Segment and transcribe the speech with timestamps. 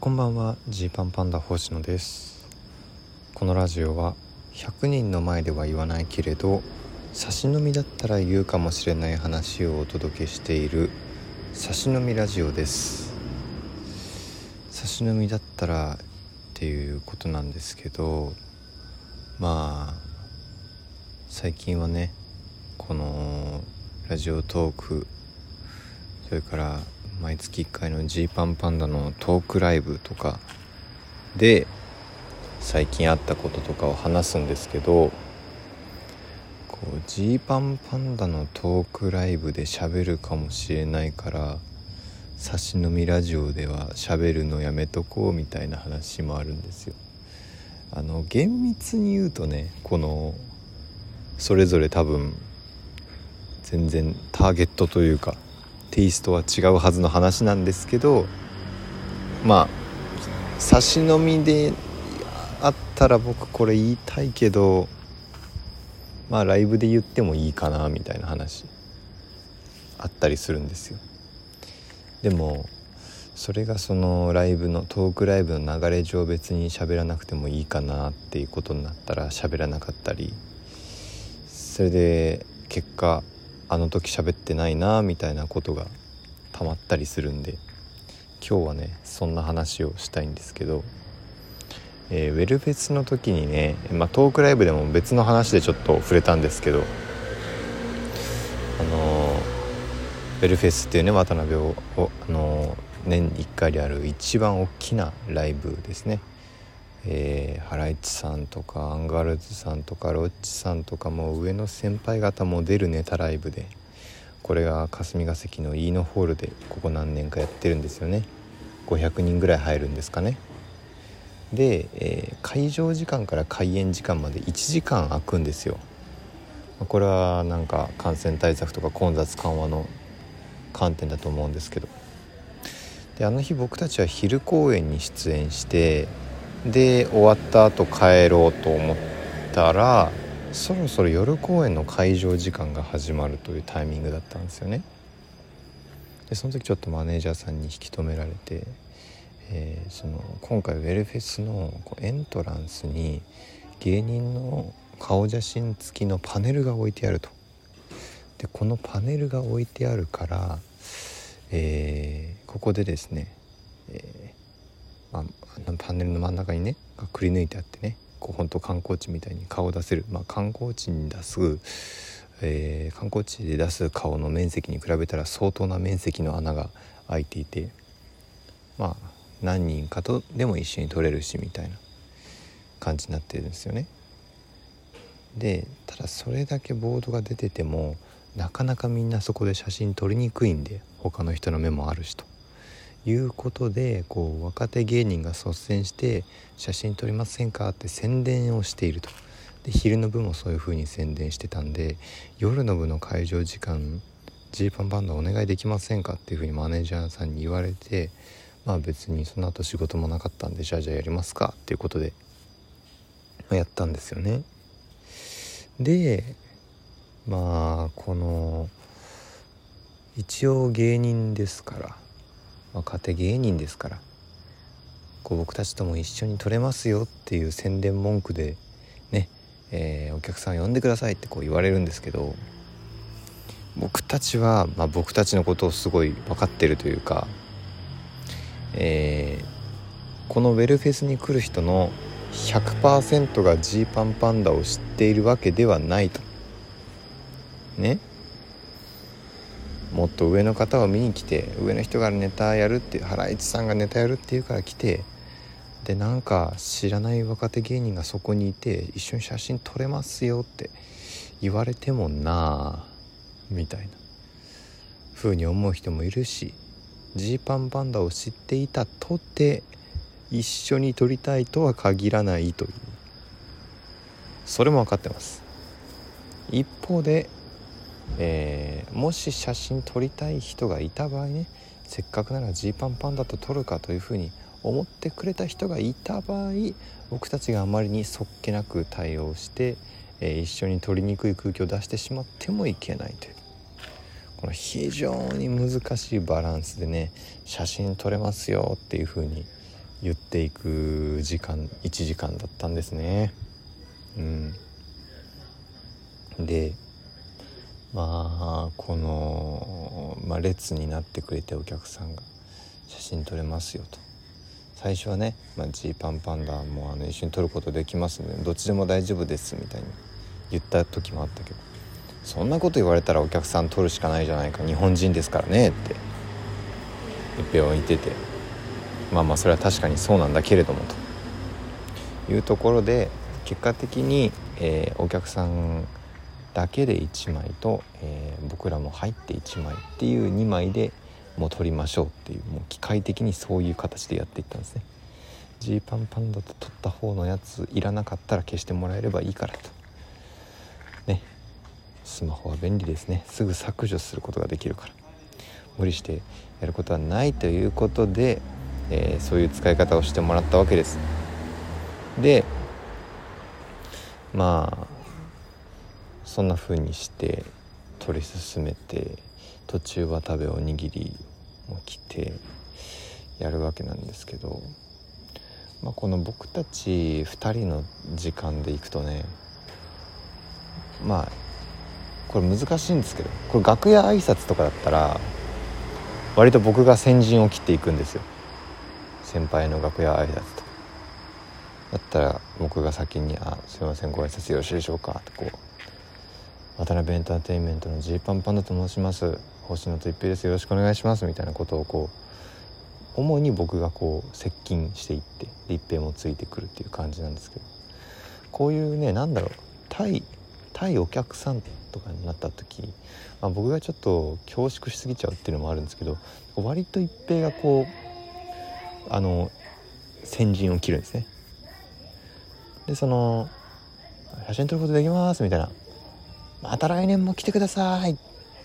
[0.00, 0.54] こんばんは。
[0.68, 2.46] ジーパンパンダ星野です。
[3.34, 4.14] このラジオは
[4.52, 6.62] 100人の前では言わないけれど
[7.12, 10.90] 差し飲みだったら言うかもしれない話をお届けしている
[11.52, 13.12] 差し飲みラジオです。
[14.70, 15.98] 差し飲みだったらっ
[16.54, 18.32] ていうことなんですけど
[19.40, 19.94] まあ
[21.28, 22.14] 最近はね
[22.76, 23.64] この
[24.08, 25.08] ラジオトーク
[26.28, 26.80] それから
[27.20, 30.38] 毎月1回のジーパンパンダのトークライブとか
[31.36, 31.66] で
[32.60, 35.10] 最近あったこととかを話すんですけど
[36.68, 41.58] こうジーパンパンダのトークライブで喋るかもしれないから
[42.36, 46.94] 差し飲みラジオでは喋るのやめとこうみたいな話もあるんですよ。
[47.90, 50.34] あの厳密に言うとねこの
[51.36, 52.34] それぞれ多分
[53.62, 55.34] 全然ターゲットというか
[55.90, 58.26] テイストは違うはずの話なんですけど
[59.44, 61.72] まあ差し飲みで
[62.60, 64.88] あったら僕これ言いたいけど
[66.30, 68.64] まあライブで言ってもいいかなみたいな話
[69.98, 70.98] あったりするんですよ。
[72.22, 72.68] でも
[73.34, 80.34] それがそのライブのトークライブの流れ上別に喋らなくてもいいかなっていうことになったら喋らなかったり
[81.46, 83.22] それで結果
[83.70, 85.86] あの時喋ってないなみたいなことが
[86.52, 87.58] たまったりするんで
[88.40, 90.82] 今日はねそんな話をしたいんですけど、
[92.10, 96.82] えー、ウェルフェスの時にね、まあ、トークライブでも別の話でちょっと触れたんですけど
[98.80, 106.20] あのー、ウェルフェスっていうね渡辺を、あのー、年1回である一番大きなライブですね。
[107.10, 113.66] え、ハライチさんとかアンガールズさんとかロッチさんとかも上の先輩方も出るネタライブで。
[114.42, 118.22] これが霞が関の飯野ホールでここ何年かやってるんですよね。
[118.86, 120.38] 500人ぐらい入るんですかね。
[121.52, 125.78] で、えー、会場時間から開演時間まで1時間空くんですよ。
[126.78, 129.86] これはなんか感染対策とか混雑緩和の
[130.72, 131.88] 観点だと思うんですけど。
[133.18, 136.06] であの日僕たちは昼公演に出演して
[136.70, 138.96] で終わった後帰ろうと思っ
[139.52, 140.10] たら
[140.52, 144.82] そろそろ夜公演の会場時間が始まるというタイミングだったんですよね。
[146.28, 148.66] でその時ちょっとマネージャーさんに引き止められて、
[149.50, 153.22] えー、その今回ウェルフェスのエントランスに
[153.80, 157.30] 芸人の顔写真付きのパネルが置いてあると。
[158.38, 160.58] でこのパネルが置いてあるから、
[161.50, 163.34] えー、ここでですね、
[163.90, 164.27] えー
[165.12, 165.24] まあ、
[165.78, 166.76] パネルの真ん中にね
[167.12, 171.40] くり抜いてあってねこう本当観光地みたいに顔を出せる、まあ、観光地に出す、
[172.42, 176.70] えー、観光地で出す顔の面積に比べたら相当な面積の穴が
[177.08, 177.70] 開いていて
[178.76, 179.08] まあ
[179.42, 181.76] 何人かとでも一緒に撮れるしみたいな
[182.80, 183.86] 感じになってるんですよね。
[185.36, 187.96] でただそれだけボードが出てても
[188.36, 192.24] なかなかみんなそこで写真撮りにくいんで他の人の目もあるしと。
[193.08, 196.24] いうことでこう若手芸人が率先して
[196.58, 199.08] 写真撮りませんかって宣伝をしていると。
[199.64, 201.96] で昼の部もそういう風に宣伝してたんで
[202.38, 204.00] 夜の部の会場時間
[204.52, 208.10] ジーパンバンドお願いできませんかっていう風にマネージャーさんに言われて
[208.64, 212.12] まあ別にその後仕事もなかったんでじゃあじゃあやりますかっていうことで、
[213.48, 214.42] まあ、やったんですよね。
[215.80, 216.24] で
[217.26, 218.68] まあこの
[220.16, 221.96] 一応芸人ですから
[222.74, 223.98] 若手芸人ですから
[225.22, 228.56] こう僕たちとも一緒に撮れますよっていう宣伝文句で
[229.10, 229.28] ね、
[229.70, 232.34] えー、お客さん呼んでくださいってこう言われるんですけど
[233.76, 237.26] 僕たちは、まあ、僕たちのことをすごい分かってるというか、
[238.74, 241.90] えー、このウェルフェスに来る人の
[242.32, 246.20] 100%がジーパンパンダを知っているわけではないと。
[247.78, 247.98] ね。
[249.92, 255.04] もっと上の方を見に来て上の人がネタやるってハライチさんがネタやるっていうから来て
[255.84, 260.70] でなんか知らない若手芸人がそこにいて一緒に写真撮れますよって
[261.40, 262.86] 言われてもなあ
[263.50, 263.86] みたいな
[265.14, 266.52] 風に思う人もいるし
[267.16, 269.62] ジーパンパンダを知っていたとて
[270.30, 272.70] 一緒に撮りたいとは限らないという。
[274.44, 275.42] それも分かってます。
[276.50, 277.28] 一方で
[278.18, 281.46] えー、もし写真撮りたい人がいた場合ね
[281.84, 284.30] せっかくならジーパンパンダと撮るかというふうに
[284.62, 286.52] 思ってくれた人がいた場合
[287.10, 289.76] 僕たちがあまりにそっけなく対応して、
[290.20, 293.34] えー、一緒に撮りにくい空気を出してしまってもいけないという。
[294.38, 297.10] この非常に難しいバランスでね
[297.44, 299.44] 写真撮れますよっていうふうに
[300.00, 303.32] 言っていく時間1時間だったんですね。
[304.16, 304.54] うん。
[306.38, 306.72] で
[307.94, 312.22] まあこの、まあ、列になってくれてお客さんが
[312.86, 313.98] 写真撮れますよと。
[314.76, 319.86] 最初はね「まあ、ジーパンパンダもあの一緒に撮ることできますのでどっちでも大丈夫です」みたいに
[320.50, 321.56] 言った時もあったけど
[322.22, 325.96] そんなこと言われたらお客さん撮るしかないじゃないか日本人ですからねって
[327.40, 328.12] 一平は言ってて
[329.12, 331.08] まあまあそれは確かにそうなんだけれどもと。
[332.32, 333.08] いうところで
[333.44, 335.86] 結果的に、えー、お客さん
[336.58, 340.90] だけで1枚と、えー、僕らも入って1枚っていう2枚で
[341.36, 344.82] もう撮りましょうっていうもう機械的にそういう形でやっていったんですね。
[345.60, 349.70] ジーパンパンダと撮った方のやついらなかったら消してもらえればいいからと。
[351.06, 351.22] ね。
[352.04, 353.22] スマホは便利ですね。
[353.28, 354.92] すぐ削除することができるから。
[355.78, 356.22] 無理して
[356.60, 358.42] やることはないということで、
[358.90, 360.98] えー、そういう使い方をしてもらったわけです。
[362.20, 362.42] で
[364.34, 364.97] まあ
[366.28, 367.42] そんな風にして
[368.00, 369.16] 取り進めて
[369.66, 371.16] 途中は食べおにぎり
[371.70, 372.34] も来て
[373.38, 374.60] やるわけなんですけど、
[375.82, 377.82] まあ、この僕たち2人の
[378.14, 379.24] 時間で行くとね
[381.06, 381.32] まあ
[382.28, 385.18] これ難しいんですけどこれ楽屋挨拶とかだったら
[386.36, 388.22] 割と僕が先陣を切っていくんですよ。
[389.24, 390.62] 先輩の楽屋挨拶と
[391.92, 395.58] だったら僕が先に「あすいませんご挨拶よろしいでしょうか」とこう
[396.78, 399.36] 「渡辺エンターテインメントのジーパンパンダと申します。
[399.62, 400.44] 星野と一平です。
[400.44, 402.08] よろしくお願いします」みたいなことをこ
[403.16, 407.66] う主に僕がこう接近していって一平もついてくるっていう感じなんですけど。
[408.52, 409.50] こういうね何だろう。
[409.88, 410.22] 対
[410.72, 412.82] 対お客さんとかになった時、
[413.40, 416.16] まあ、僕がちょっと恐縮しすぎちゃうっていうのもあるんですけど
[416.54, 417.86] 割と一平がこ
[419.08, 419.50] うあの
[420.22, 421.26] 先陣を切るんですね。
[422.86, 423.48] でその
[424.46, 425.70] 「写真撮ることできます」みたいな
[426.78, 428.16] 「また来年も来てください」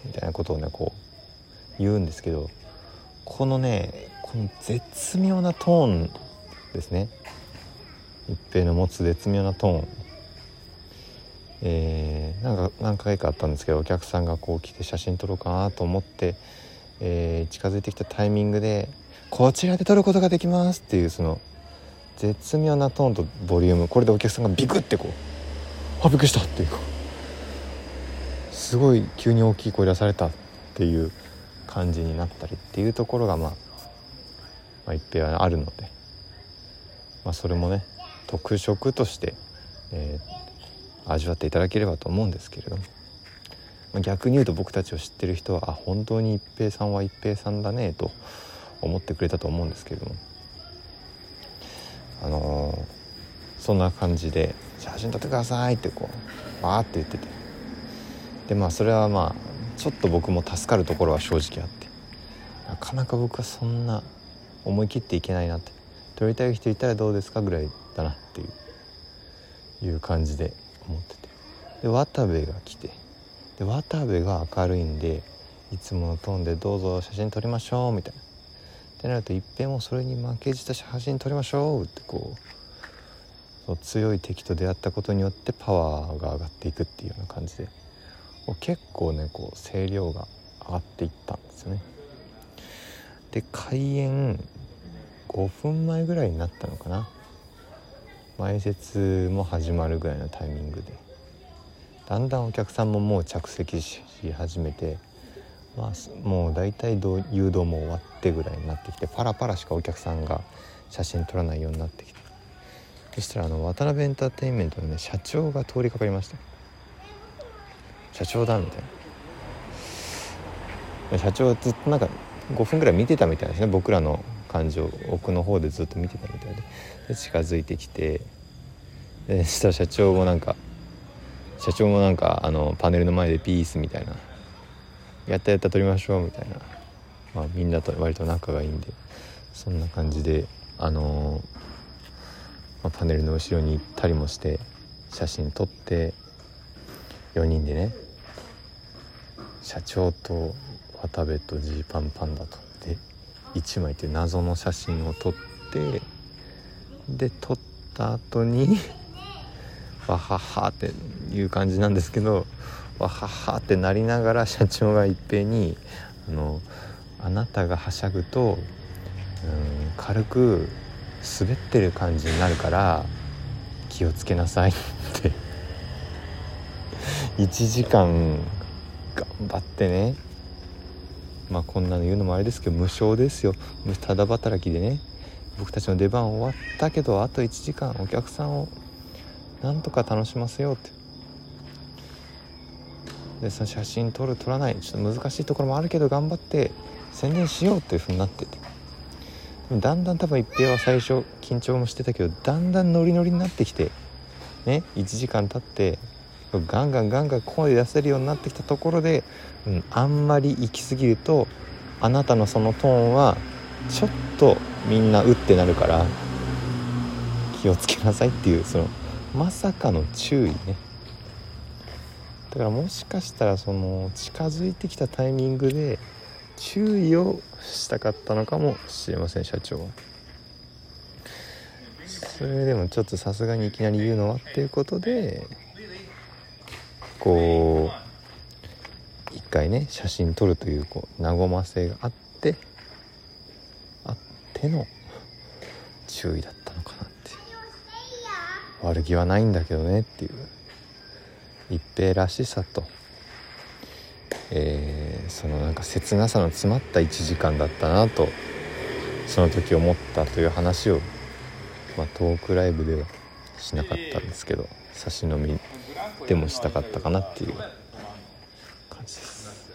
[0.05, 0.93] みたいなことをねこ
[1.79, 2.47] う言うんですけど
[3.25, 6.11] このねこの絶妙なトーン
[6.73, 7.09] ですね。
[8.29, 9.87] 一平の持つ絶妙なトーン。
[11.63, 16.35] えー、なんか何回かあったんですけどお客さんがこう来て写真撮ろうかなと思って、
[16.99, 18.89] えー、近づいてきたタイミングで
[19.31, 21.39] 「こちらで撮ることができます」っていうその
[22.17, 23.87] 絶妙なトーンとボリューム。
[23.87, 25.11] これでお客さんがビクってこう
[26.05, 26.77] 「あびっくりした」っていうか
[28.73, 30.31] すごい急に大きい声出されたっ
[30.73, 31.11] ていう
[31.67, 33.55] 感じになったりっていうところがまあ、ま
[34.87, 35.71] あ、一平はあるので、
[37.23, 37.85] まあ、それもね
[38.25, 39.35] 特色として、
[39.91, 42.77] えー、味わっていただければと思うんですけれど
[43.93, 48.09] も、逆に言うと僕たちを知ってる人はあ本当に一平さんは一平さんだねと
[48.81, 50.15] 思ってくれたと思うんですけれども
[52.23, 56.09] あのー、そんな感じで「写真撮ってください」ってこ
[56.63, 57.42] うわーって言ってて
[58.47, 61.87] でまあそれはまあちょっと僕も助かるところは正直あって。
[62.67, 64.01] なかなか僕はそんな
[64.65, 65.71] 思い切っていけないなって。
[66.15, 68.43] 撮りたい人いたらどうですかぐらいだなってい
[69.83, 70.53] ういう感じで
[70.87, 71.29] 思ってて。
[71.83, 72.89] で渡部が来て。
[73.59, 75.21] で渡部が明るいんで
[75.71, 78.21] いつものトーンで「どうぞ写真撮りましょう」みたいな。
[78.21, 82.37] ってなるといっぺんもそれに負けじた写真撮りましょうってこ
[83.67, 87.67] う強い敵と出会ったことによってパワーが上がっていくっていうような感じで
[88.59, 90.27] 結構ねこう声量が
[90.65, 91.81] 上がっていったんですよね。
[93.31, 94.39] で開演
[95.29, 97.07] 5分前ぐらいになったのかな。
[98.37, 100.93] 前説も始まるぐらいのタイミングで。
[102.07, 104.01] だんだんお客さんももう着席し
[104.35, 104.97] 始めて、
[105.77, 106.99] まあ、もう大体
[107.31, 110.41] 誘導も終わってぐらいになってきてパラパラしかお客さんが
[110.89, 112.19] 写真撮らないようになってきて。
[113.15, 116.37] そしたらあの渡辺エンターテインメントのね社長が通りかかりました。
[118.13, 118.83] 社長だみたい
[121.11, 121.17] な。
[121.17, 122.07] 社長ずっとなんか
[122.53, 123.67] 5分ぐらい見てたみたいですね。
[123.67, 126.63] 僕らの感じを奥の方でずっと見てたみたいで。
[127.09, 128.21] で近づいてきて。
[129.27, 130.55] でしたら社長もなんか
[131.57, 134.11] 社長もなんかあのパネルの前でピースみたいな
[135.27, 136.57] 「やったやった撮りましょう」みたいな、
[137.33, 138.87] まあ、みんなと割と仲がいいんで。
[139.53, 140.45] そんな感じで
[140.79, 141.43] あのー、
[142.83, 144.59] まあ、パネルの後ろに行ったりもして
[145.11, 146.13] 写真撮って。
[147.35, 147.93] 4人でね。
[149.63, 150.53] 社長と
[151.01, 152.57] 渡部とジーパンパンダと。
[152.85, 152.97] で
[153.55, 155.33] 1枚って謎の写真を撮っ
[155.71, 156.01] て
[157.07, 157.57] で撮っ
[157.93, 158.77] た後に
[160.07, 160.91] わははって
[161.31, 162.45] いう感じなんですけど
[162.99, 165.77] わははってなりながら社長がいっぺんに
[166.29, 166.61] あの
[167.23, 168.57] あなたがはしゃぐと
[169.43, 170.67] うん軽く
[171.39, 173.05] 滑ってる感じになるから
[173.87, 174.73] 気をつけなさいっ
[175.21, 175.31] て。
[177.37, 178.39] 1時間
[179.15, 180.15] 頑張ってね。
[181.49, 183.53] まあこんなの言うのもあれですけど無償ですよ。
[184.01, 184.99] ただ働きでね。
[185.59, 188.67] 僕たちの出番終わったけどあと1時間お客さんを
[189.61, 190.89] なんとか楽しませようって。
[193.41, 196.71] でその写真撮る撮らないちょっと難しいところもあるけど頑張って
[197.11, 198.57] 宣伝しようっていう風になってて。
[199.71, 203.91] だんだん多分一平は最初緊張もしてたけどだんだんノリノリになってきて
[204.65, 205.97] ね1時間経って
[206.59, 209.23] ガンガンガンガン声出せるようになってきたところで、
[209.65, 211.47] うん、あんまり行き過ぎると
[212.01, 213.37] あなたのそのトーンは
[213.89, 214.57] ちょっと
[214.87, 216.05] みんなうってなるから
[217.61, 218.87] 気をつけなさいっていうその
[219.33, 220.75] まさかの注意ね。
[222.51, 225.97] だからもしかしたらその近づいてきたタイミングで
[226.55, 229.89] 注意をしたかったのかもしれません社長。
[232.37, 235.47] それでもちょっとさすがにいきなり言うのはっていうことで
[237.23, 237.89] こ
[239.31, 242.11] う一回ね写真撮るというこう和ませがあっ
[242.41, 242.55] て
[244.03, 244.17] あっ
[244.53, 244.85] ての
[246.07, 247.31] 注意だったのかなって
[248.81, 250.31] 悪気はないんだけどねっていう。
[251.69, 252.83] 一平らしさと、
[254.51, 258.27] えー、そのなんか切なさの詰まった1時間だったなと
[259.27, 260.99] その時思ったという話を、
[261.97, 263.07] まあ、トークライブでは
[263.57, 265.57] しなかったんですけど差し飲み
[266.27, 267.53] でもしたかったかなっていう
[268.89, 269.73] 感じです。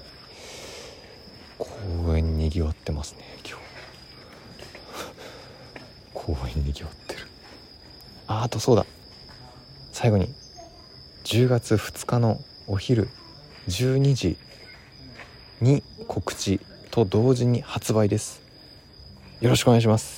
[1.58, 3.64] 公園にぎわってますね今日。
[6.36, 7.28] 公園にぎわってる。
[8.26, 8.86] ああとそうだ。
[9.92, 10.32] 最後に
[11.24, 13.08] 10月2日のお昼
[13.68, 14.36] 12時
[15.60, 18.40] に告知と同時に発売です。
[19.40, 20.16] よろしくお願いします。